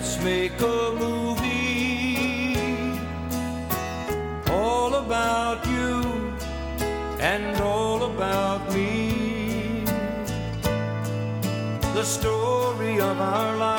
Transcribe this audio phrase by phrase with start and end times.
[0.00, 2.56] Let's make a movie
[4.48, 6.32] all about you
[7.18, 9.82] and all about me.
[11.94, 13.77] The story of our lives,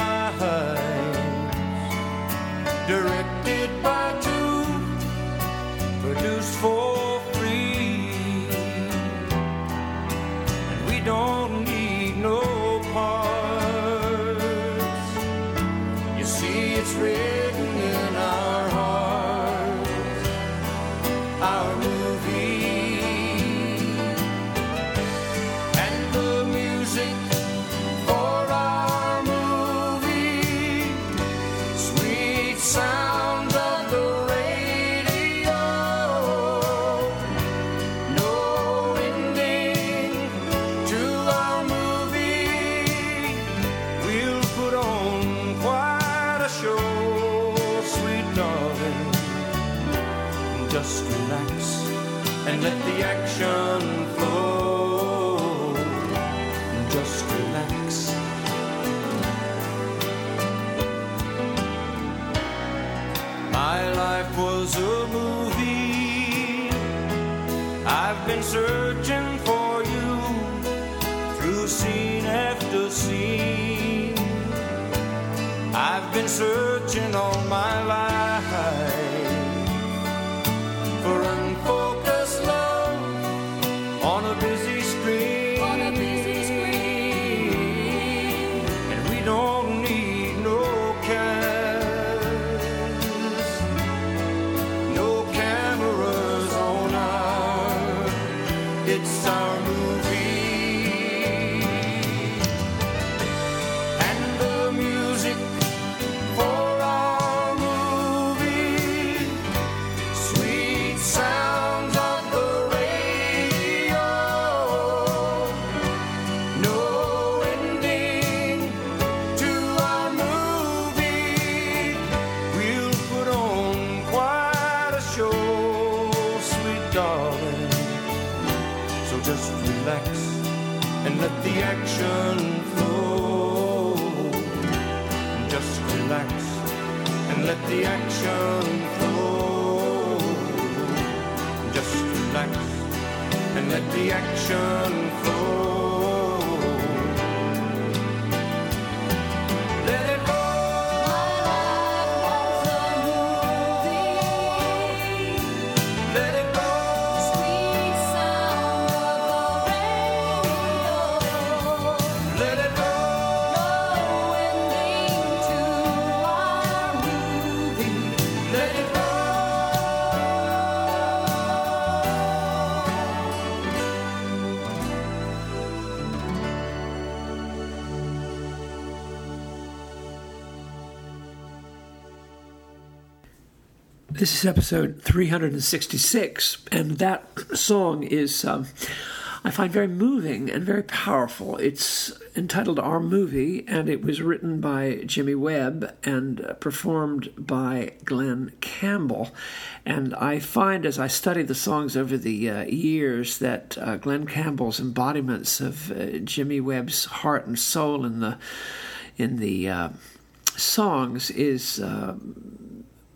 [50.71, 51.83] Just relax
[52.45, 55.73] and let the action flow.
[56.91, 58.13] Just relax.
[63.51, 66.69] My life was a movie.
[67.87, 70.09] I've been searching for you
[71.37, 74.15] through scene after scene.
[75.73, 78.18] I've been searching all my life
[131.79, 133.95] let flow.
[135.47, 136.31] Just relax
[137.29, 138.63] and let the action
[138.95, 140.17] flow.
[141.73, 142.51] Just relax
[143.55, 145.38] and let the action flow.
[184.19, 188.67] This is episode 366, and that song is, um,
[189.45, 191.55] I find, very moving and very powerful.
[191.55, 197.93] It's entitled Our Movie, and it was written by Jimmy Webb and uh, performed by
[198.03, 199.31] Glen Campbell.
[199.85, 204.25] And I find as I study the songs over the uh, years that uh, Glen
[204.25, 208.37] Campbell's embodiments of uh, Jimmy Webb's heart and soul in the
[209.15, 209.89] in the uh,
[210.57, 211.81] songs is.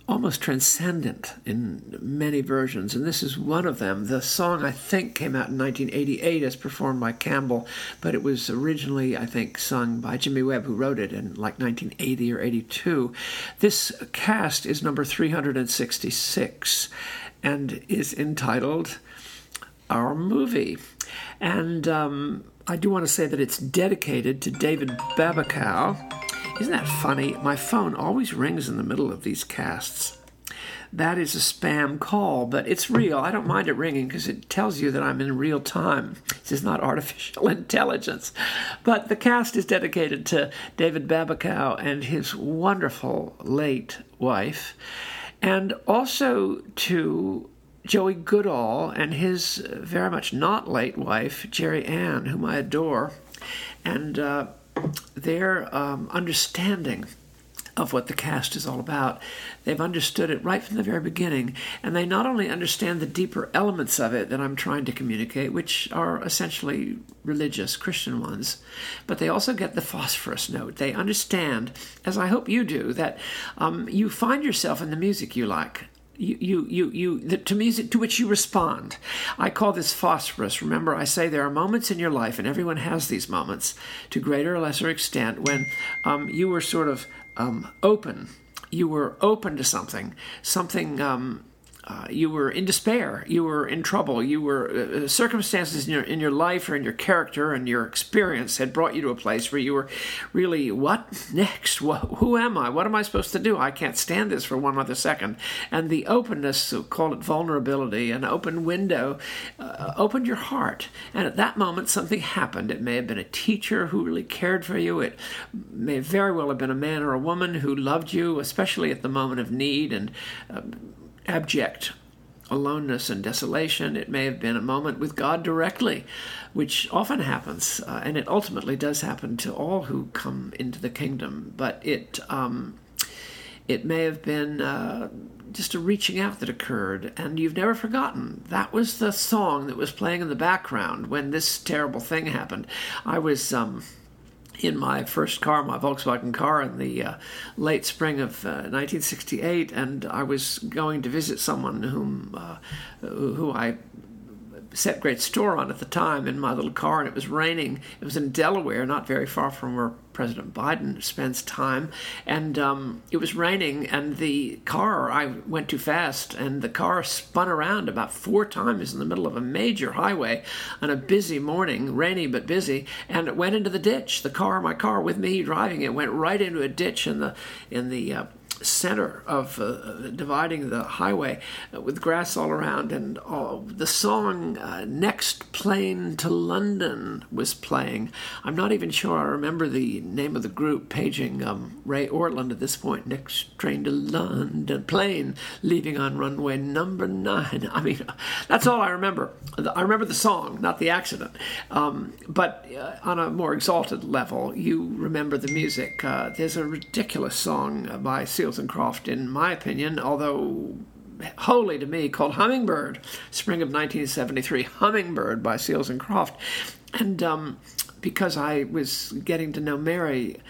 [0.06, 4.08] Almost transcendent in many versions, and this is one of them.
[4.08, 7.66] The song, I think, came out in 1988 as performed by Campbell,
[8.02, 11.58] but it was originally, I think, sung by Jimmy Webb, who wrote it in like
[11.58, 13.14] 1980 or 82.
[13.60, 16.90] This cast is number 366
[17.42, 19.00] and is entitled
[19.90, 20.80] Our Movie.
[21.40, 26.23] And um, I do want to say that it's dedicated to David Babikow.
[26.60, 27.34] Isn't that funny?
[27.42, 30.18] My phone always rings in the middle of these casts.
[30.94, 33.18] That is a spam call, but it's real.
[33.18, 36.18] I don't mind it ringing because it tells you that I'm in real time.
[36.44, 38.32] This is not artificial intelligence.
[38.84, 44.76] But the cast is dedicated to David Babikow and his wonderful late wife,
[45.42, 47.50] and also to
[47.86, 53.14] Joey Goodall and his very much not late wife, Jerry Ann, whom I adore.
[53.84, 54.48] And uh,
[55.16, 57.06] their um, understanding
[57.76, 59.20] of what the cast is all about.
[59.64, 63.50] They've understood it right from the very beginning, and they not only understand the deeper
[63.54, 68.58] elements of it that I'm trying to communicate, which are essentially religious Christian ones,
[69.08, 70.76] but they also get the phosphorus note.
[70.76, 71.72] They understand,
[72.06, 73.18] as I hope you do, that
[73.58, 75.86] um, you find yourself in the music you like
[76.18, 78.98] you, you, you, you the, to music to which you respond.
[79.38, 80.62] I call this phosphorus.
[80.62, 83.76] Remember, I say there are moments in your life, and everyone has these moments
[84.12, 85.66] to greater or lesser extent when
[86.06, 87.08] um, you were sort of
[87.38, 88.30] um, open.
[88.70, 91.44] You were open to something, something um,
[91.86, 95.94] uh, you were in despair, you were in trouble, you were uh, uh, circumstances in
[95.94, 99.10] your in your life or in your character and your experience had brought you to
[99.10, 99.90] a place where you were
[100.32, 101.82] really what next?
[101.82, 102.70] What, who am I?
[102.70, 103.58] What am I supposed to do?
[103.58, 105.36] I can't stand this for one other second.
[105.72, 109.18] And the openness, call it vulnerability, an open window,
[109.60, 110.88] uh, opened your heart.
[111.14, 112.72] And at that moment, something happened.
[112.72, 115.02] It may have been a teacher who really cared for you.
[115.02, 115.20] It
[115.72, 119.02] may very well have been a man or a woman who loved you, especially at
[119.02, 120.12] the moment of need and.
[120.50, 120.94] Um,
[121.28, 121.94] abject
[122.50, 123.96] aloneness and desolation.
[123.96, 126.06] It may have been a moment with God directly,
[126.54, 130.90] which often happens, uh, and it ultimately does happen to all who come into the
[130.90, 131.54] kingdom.
[131.58, 132.80] But it um,
[133.68, 135.10] it may have been uh,
[135.52, 138.44] just a reaching out that occurred, and you've never forgotten.
[138.50, 142.68] That was the song that was playing in the background when this terrible thing happened.
[143.06, 143.54] I was.
[143.54, 143.84] Um,
[144.64, 147.14] in my first car, my Volkswagen car, in the uh,
[147.58, 152.58] late spring of uh, 1968, and I was going to visit someone whom uh,
[153.02, 153.78] who I
[154.74, 157.82] set great store on at the time in my little car, and it was raining.
[158.02, 161.92] It was in Delaware, not very far from where President Biden spends time,
[162.26, 167.04] and um, it was raining, and the car I went too fast, and the car
[167.04, 170.44] spun around about four times in the middle of a major highway
[170.82, 174.22] on a busy morning, rainy but busy, and it went into the ditch.
[174.22, 177.36] The car, my car with me driving it, went right into a ditch in the
[177.72, 178.26] in the uh,
[178.62, 181.40] center of uh, dividing the highway
[181.74, 183.18] uh, with grass all around, and
[183.78, 188.12] the song uh, "Next Plane to London" was playing.
[188.44, 192.52] I'm not even sure I remember the name of the group paging um, Ray Ortlund
[192.52, 193.08] at this point.
[193.08, 197.70] Next train to London, plane leaving on runway number nine.
[197.74, 198.06] I mean,
[198.48, 199.32] that's all I remember.
[199.76, 201.36] I remember the song, not the accident.
[201.72, 206.04] Um, but uh, on a more exalted level, you remember the music.
[206.04, 210.76] Uh, there's a ridiculous song by Seals and Crofts, in my opinion, although
[211.38, 213.00] wholly to me, called Hummingbird,
[213.32, 214.64] spring of 1973.
[214.64, 216.36] Hummingbird by Seals and Crofts.
[216.94, 217.58] And um,
[218.02, 220.42] because I was getting to know Mary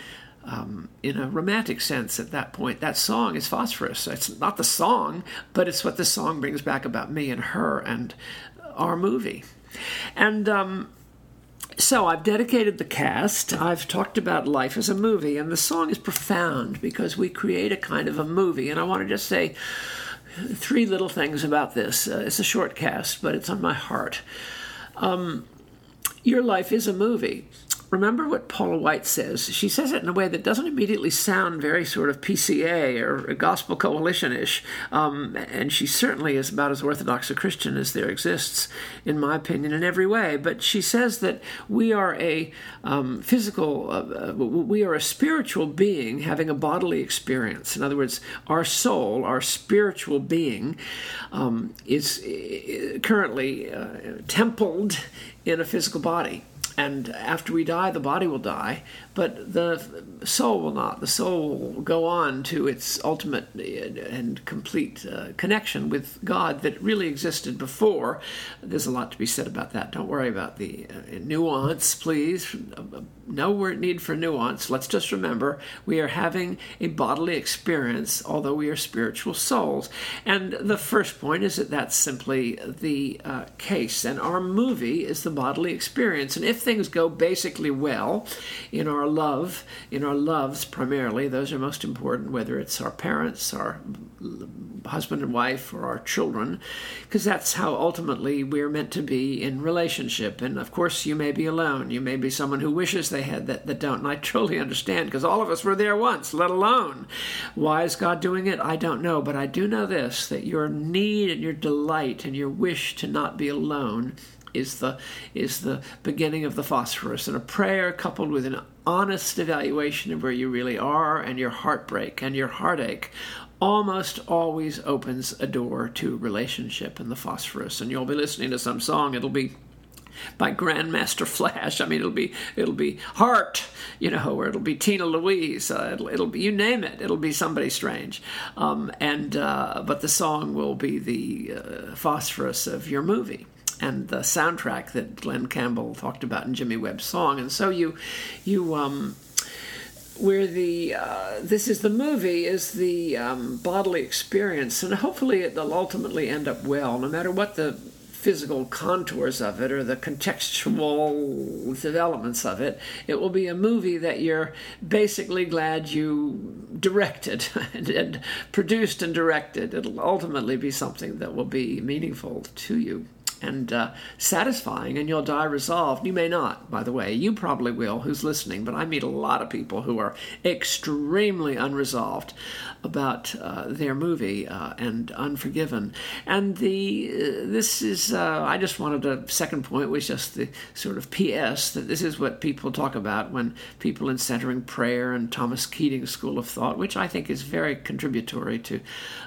[0.44, 4.08] um, in a romantic sense at that point, that song is phosphorus.
[4.08, 5.24] It's not the song,
[5.54, 8.16] but it's what the song brings back about me and her and
[8.74, 9.44] our movie.
[10.16, 10.90] And um,
[11.78, 13.54] so I've dedicated the cast.
[13.54, 17.72] I've talked about life as a movie, and the song is profound because we create
[17.72, 18.70] a kind of a movie.
[18.70, 19.56] And I want to just say
[20.56, 22.08] three little things about this.
[22.08, 24.22] Uh, it's a short cast, but it's on my heart.
[24.96, 25.48] Um,
[26.24, 27.48] your life is a movie
[27.94, 29.54] remember what Paula White says.
[29.54, 33.34] She says it in a way that doesn't immediately sound very sort of PCA or
[33.36, 34.64] Gospel Coalition ish.
[34.92, 38.68] Um, and she certainly is about as orthodox a Christian as there exists,
[39.06, 40.38] in my opinion, in every way.
[40.38, 42.52] But she says that we are a
[42.84, 47.78] um, physical, uh, we are a spiritual being having a bodily experience.
[47.78, 50.78] In other words, our soul, our spiritual being,
[51.32, 54.98] um, is uh, currently uh, templed
[55.46, 56.44] in a physical body
[56.78, 61.00] and after we die, the body will die, but the soul will not.
[61.00, 66.82] The soul will go on to its ultimate and complete uh, connection with God that
[66.82, 68.22] really existed before.
[68.62, 69.92] There's a lot to be said about that.
[69.92, 72.56] Don't worry about the uh, nuance, please.
[73.28, 74.70] No need for nuance.
[74.70, 79.90] Let's just remember we are having a bodily experience, although we are spiritual souls.
[80.26, 84.06] And the first point is that that's simply the uh, case.
[84.06, 86.36] And our movie is the bodily experience.
[86.36, 88.28] And if things go basically well
[88.72, 93.54] in our love, in our loves primarily, those are most important, whether it's our parents,
[93.54, 93.82] our
[94.86, 96.60] husband and wife, or our children,
[97.04, 100.42] because that's how ultimately we're meant to be in relationship.
[100.42, 101.90] And of course, you may be alone.
[101.90, 104.00] You may be someone who wishes they had that, that don't.
[104.00, 107.08] And I truly understand, because all of us were there once, let alone.
[107.56, 108.60] Why is God doing it?
[108.60, 109.22] I don't know.
[109.22, 113.08] But I do know this that your need and your delight and your wish to
[113.08, 114.16] not be alone
[114.54, 114.98] is the
[115.34, 120.22] is the beginning of the phosphorus and a prayer coupled with an honest evaluation of
[120.22, 123.12] where you really are and your heartbreak and your heartache
[123.62, 128.60] almost always opens a door to relationship in the phosphorus and you'll be listening to
[128.60, 129.54] some song it'll be
[130.38, 131.82] by Grandmaster Flash.
[131.82, 133.66] I mean, it'll be it'll be Heart,
[134.00, 135.72] you know, or it'll be Tina Louise.
[135.72, 137.02] Uh, it'll, it'll be you name it.
[137.02, 138.22] It'll be somebody strange,
[138.58, 143.48] um, and uh, but the song will be the uh, phosphorus of your movie
[143.84, 147.38] and the soundtrack that Glen Campbell talked about in Jimmy Webb's song.
[147.38, 147.96] And so you
[148.46, 149.18] you um,
[150.18, 155.74] where the uh, this is the movie is the um, bodily experience, and hopefully it'll
[155.74, 161.82] ultimately end up well, no matter what the physical contours of it or the contextual
[161.82, 162.80] developments of it.
[163.06, 164.54] It will be a movie that you're
[164.88, 168.22] basically glad you directed and, and
[168.54, 169.74] produced and directed.
[169.74, 173.08] It'll ultimately be something that will be meaningful to you
[173.44, 176.06] and uh, satisfying, and you'll die resolved.
[176.06, 177.14] You may not, by the way.
[177.14, 181.56] You probably will, who's listening, but I meet a lot of people who are extremely
[181.56, 182.34] unresolved
[182.84, 185.94] about uh, their movie uh, and Unforgiven.
[186.26, 190.50] And the uh, this is uh, I just wanted a second point was just the
[190.74, 191.74] sort of P.S.
[191.74, 196.12] that this is what people talk about when people in centering prayer and Thomas Keating's
[196.12, 198.82] school of thought, which I think is very contributory to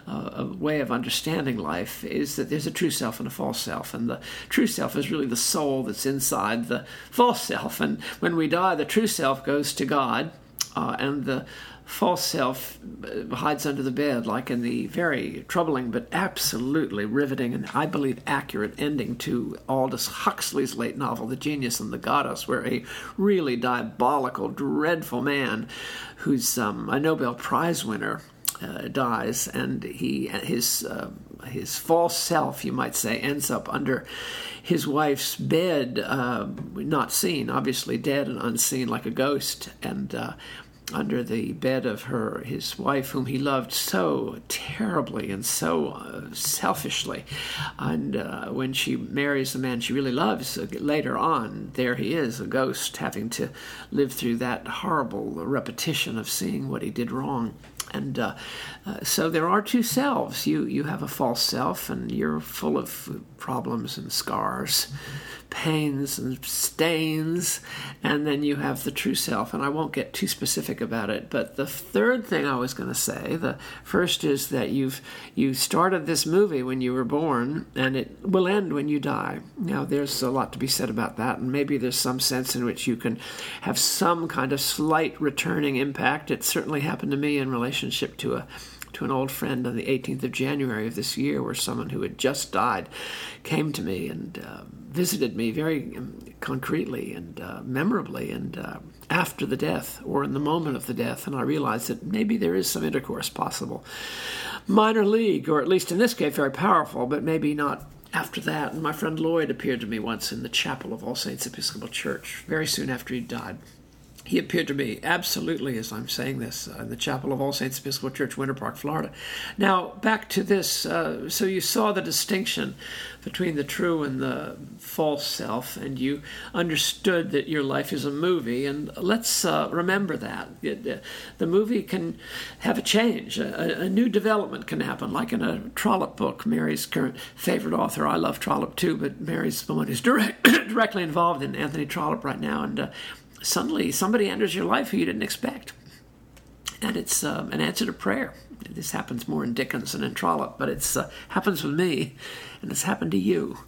[0.06, 3.61] uh, a way of understanding life, is that there's a true self and a false
[3.61, 7.81] self, and the true self is really the soul that's inside the false self.
[7.81, 10.33] And when we die, the true self goes to God.
[10.75, 11.47] Uh, and the
[11.87, 17.55] false self uh, hides under the bed, like in the very troubling but absolutely riveting
[17.55, 22.47] and I believe accurate ending to Aldous Huxley's late novel, The Genius and the Goddess,
[22.47, 22.85] where a
[23.17, 25.69] really diabolical, dreadful man
[26.19, 28.21] who's um, a Nobel Prize winner
[28.61, 31.11] uh, dies, and he his uh,
[31.47, 34.07] his false self, you might say, ends up under
[34.62, 40.33] his wife's bed, uh, not seen, obviously dead and unseen, like a ghost, and uh,
[40.93, 46.33] under the bed of her his wife whom he loved so terribly and so uh,
[46.33, 47.25] selfishly.
[47.79, 52.15] And uh, when she marries the man she really loves uh, later on there he
[52.15, 53.50] is a ghost having to
[53.91, 57.55] live through that horrible repetition of seeing what he did wrong
[57.93, 58.35] and uh,
[58.85, 60.47] uh, so there are two selves.
[60.47, 64.88] You you have a false self, and you're full of problems and scars,
[65.50, 67.61] pains and stains,
[68.03, 69.55] and then you have the true self.
[69.55, 71.31] And I won't get too specific about it.
[71.31, 75.00] But the third thing I was going to say, the first is that you've
[75.35, 79.41] you started this movie when you were born, and it will end when you die.
[79.59, 82.65] Now there's a lot to be said about that, and maybe there's some sense in
[82.65, 83.19] which you can
[83.62, 86.31] have some kind of slight returning impact.
[86.31, 88.47] It certainly happened to me in relationship to a
[88.97, 92.00] to an old friend on the 18th of January of this year, where someone who
[92.00, 92.88] had just died
[93.43, 98.79] came to me and uh, visited me very um, concretely and uh, memorably, and uh,
[99.11, 102.38] after the death or in the moment of the death, and I realized that maybe
[102.38, 103.85] there is some intercourse possible.
[104.67, 107.85] Minor league, or at least in this case, very powerful, but maybe not
[108.15, 108.73] after that.
[108.73, 111.88] And my friend Lloyd appeared to me once in the chapel of All Saints Episcopal
[111.88, 113.59] Church, very soon after he died
[114.26, 117.52] he appeared to me absolutely as I'm saying this uh, in the chapel of All
[117.52, 119.12] Saints Episcopal Church, Winter Park, Florida.
[119.56, 120.85] Now, back to this.
[120.85, 122.75] Uh, so, you saw the distinction
[123.23, 126.23] between the true and the false self, and you
[126.54, 128.66] understood that your life is a movie.
[128.66, 130.49] And let's uh, remember that.
[130.61, 131.02] It,
[131.38, 132.18] the movie can
[132.61, 136.47] have a change, a, a, new development can happen, like in a Trollope book.
[136.47, 138.06] Mary's current favorite author.
[138.06, 142.25] I love Trollope too, but Mary's the one who's direct, directly involved in Anthony Trollope
[142.25, 142.62] right now.
[142.64, 142.90] And uh,
[143.43, 145.73] suddenly somebody enters your life who you didn't expect.
[146.83, 148.35] And it's uh, an answer to prayer.
[148.69, 152.14] This happens more in Dickens than in Trollope, but it uh, happens with me,
[152.61, 153.59] and it's happened to you.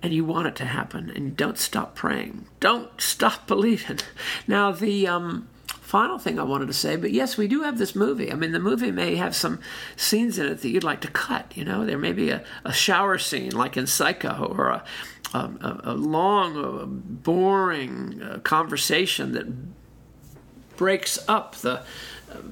[0.00, 2.46] And you want it to happen, and don't stop praying.
[2.60, 3.98] Don't stop believing.
[4.46, 7.96] Now, the um, final thing I wanted to say, but yes, we do have this
[7.96, 8.30] movie.
[8.30, 9.58] I mean, the movie may have some
[9.96, 11.56] scenes in it that you'd like to cut.
[11.56, 14.84] You know, there may be a, a shower scene like in Psycho, or a
[15.34, 19.46] a, a long, boring uh, conversation that
[20.76, 21.82] breaks up the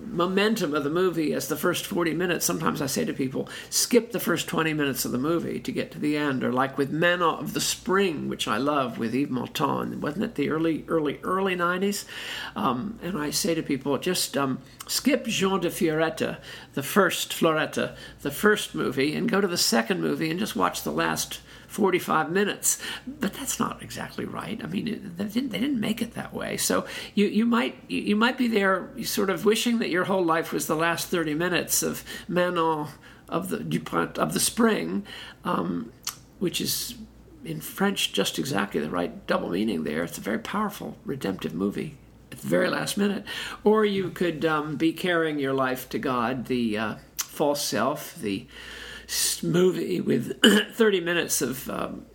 [0.07, 2.45] momentum of the movie as the first 40 minutes.
[2.45, 5.91] Sometimes I say to people, skip the first 20 minutes of the movie to get
[5.93, 6.43] to the end.
[6.43, 10.01] Or like with Manon of the Spring, which I love with Yves Montand.
[10.01, 12.05] Wasn't it the early, early, early 90s?
[12.55, 16.39] Um, and I say to people, just um, skip Jean de Florette,
[16.75, 20.83] the first Florette, the first movie, and go to the second movie and just watch
[20.83, 22.79] the last 45 minutes.
[23.07, 24.61] But that's not exactly right.
[24.63, 26.57] I mean, they didn't, they didn't make it that way.
[26.57, 30.53] So you, you might you might be there sort of wishing that your whole life
[30.53, 32.89] was the last 30 minutes of Manon
[33.29, 35.05] of the Dupont of the Spring,
[35.45, 35.93] um,
[36.39, 36.95] which is
[37.45, 40.03] in French just exactly the right double meaning there.
[40.03, 41.97] It's a very powerful redemptive movie
[42.33, 43.25] at the very last minute.
[43.65, 48.47] Or you could um, be carrying your life to God, the uh, false self, the
[49.43, 50.41] movie with
[50.75, 52.07] 30 minutes of um,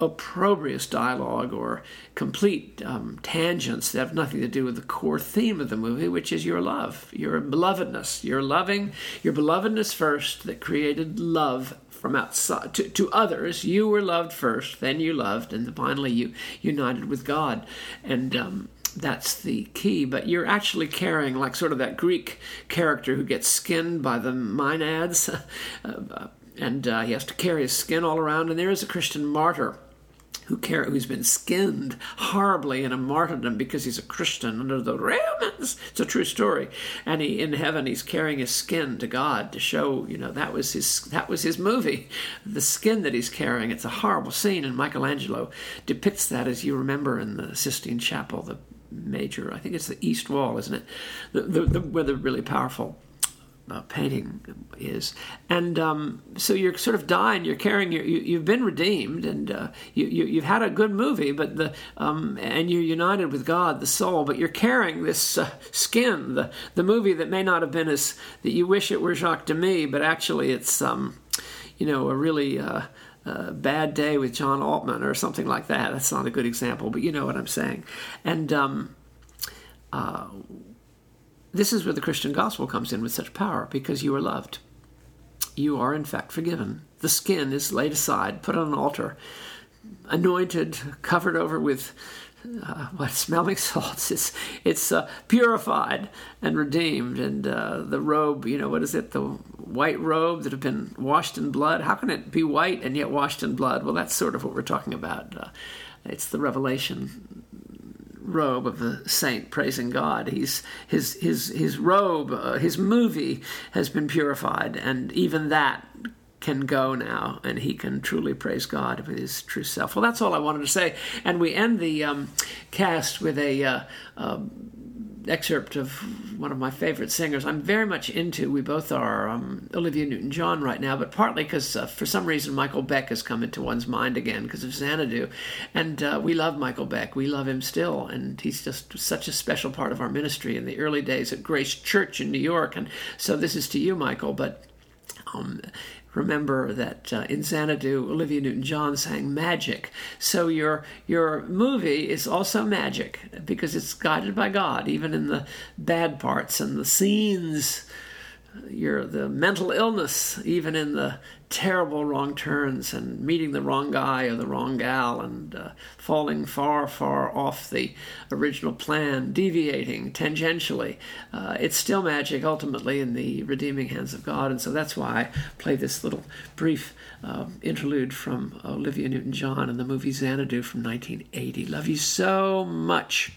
[0.00, 1.82] opprobrious dialogue or
[2.14, 6.08] complete um, tangents that have nothing to do with the core theme of the movie,
[6.08, 12.14] which is your love, your belovedness, your loving, your belovedness first that created love from
[12.14, 13.64] outside to, to others.
[13.64, 17.66] You were loved first, then you loved, and finally you united with God.
[18.04, 18.68] And um,
[19.00, 20.04] that's the key.
[20.04, 22.38] But you're actually carrying, like sort of that Greek
[22.68, 25.28] character who gets skinned by the Maenads,
[25.84, 28.50] uh, and uh, he has to carry his skin all around.
[28.50, 29.78] And there is a Christian martyr
[30.48, 35.76] who who's been skinned horribly in a martyrdom because he's a Christian under the Romans.
[35.90, 36.68] It's a true story.
[37.04, 40.54] And he in heaven he's carrying his skin to God to show, you know, that
[40.54, 42.08] was his that was his movie.
[42.46, 43.70] The skin that he's carrying.
[43.70, 45.50] It's a horrible scene, and Michelangelo
[45.84, 48.56] depicts that as you remember in the Sistine Chapel, the
[48.90, 50.84] major I think it's the east wall, isn't it?
[51.32, 52.98] The, the, the where the really powerful
[53.70, 54.40] uh, painting
[54.78, 55.14] is.
[55.48, 57.44] And um, so you're sort of dying.
[57.44, 57.92] You're carrying.
[57.92, 61.56] Your, you, have been redeemed, and uh, you, you, have had a good movie, but
[61.56, 64.24] the um, and you're united with God, the soul.
[64.24, 68.18] But you're carrying this uh, skin, the the movie that may not have been as
[68.42, 71.18] that you wish it were Jacques Demy, but actually it's um,
[71.76, 72.58] you know a really.
[73.52, 75.92] Bad day with John Altman or something like that.
[75.92, 77.84] That's not a good example, but you know what I'm saying.
[78.24, 78.94] And um,
[79.92, 80.28] uh,
[81.52, 84.58] this is where the Christian gospel comes in with such power because you are loved.
[85.56, 86.82] You are, in fact, forgiven.
[87.00, 89.16] The skin is laid aside, put on an altar,
[90.08, 91.94] anointed, covered over with
[92.62, 94.10] uh, what smelling salts.
[94.10, 94.32] It's
[94.64, 96.08] it's uh, purified
[96.42, 98.46] and redeemed, and uh, the robe.
[98.46, 99.12] You know what is it?
[99.12, 101.82] The white robe that have been washed in blood.
[101.82, 103.84] How can it be white and yet washed in blood?
[103.84, 105.36] Well, that's sort of what we're talking about.
[105.36, 105.48] Uh,
[106.04, 107.44] it's the revelation
[108.28, 110.28] robe of the saint praising God.
[110.28, 115.86] He's his his his robe, uh, his movie has been purified, and even that
[116.40, 119.96] can go now, and he can truly praise God with his true self.
[119.96, 122.28] Well, that's all I wanted to say, and we end the um,
[122.70, 123.64] cast with a.
[123.64, 123.80] Uh,
[124.16, 124.38] uh,
[125.28, 125.90] excerpt of
[126.38, 127.44] one of my favorite singers.
[127.44, 131.44] I'm very much into, we both are, um, Olivia Newton John right now, but partly
[131.44, 134.74] because uh, for some reason Michael Beck has come into one's mind again because of
[134.74, 135.28] Xanadu.
[135.74, 137.14] And uh, we love Michael Beck.
[137.14, 138.06] We love him still.
[138.06, 141.42] And he's just such a special part of our ministry in the early days at
[141.42, 142.76] Grace Church in New York.
[142.76, 144.32] And so this is to you, Michael.
[144.32, 144.64] But
[145.34, 145.60] um,
[146.18, 149.90] remember that uh, in Xanadu, Olivia Newton-John sang magic.
[150.18, 155.46] So your your movie is also magic because it's guided by God, even in the
[155.78, 157.86] bad parts and the scenes
[158.68, 161.18] your the mental illness, even in the
[161.50, 166.44] terrible wrong turns and meeting the wrong guy or the wrong gal and uh, falling
[166.44, 167.94] far, far off the
[168.30, 170.96] original plan, deviating tangentially.
[171.32, 175.08] Uh, it's still magic ultimately in the redeeming hands of God, and so that's why
[175.08, 176.22] I play this little
[176.56, 181.66] brief uh, interlude from Olivia Newton John in the movie Xanadu from 1980.
[181.66, 183.32] Love you so much.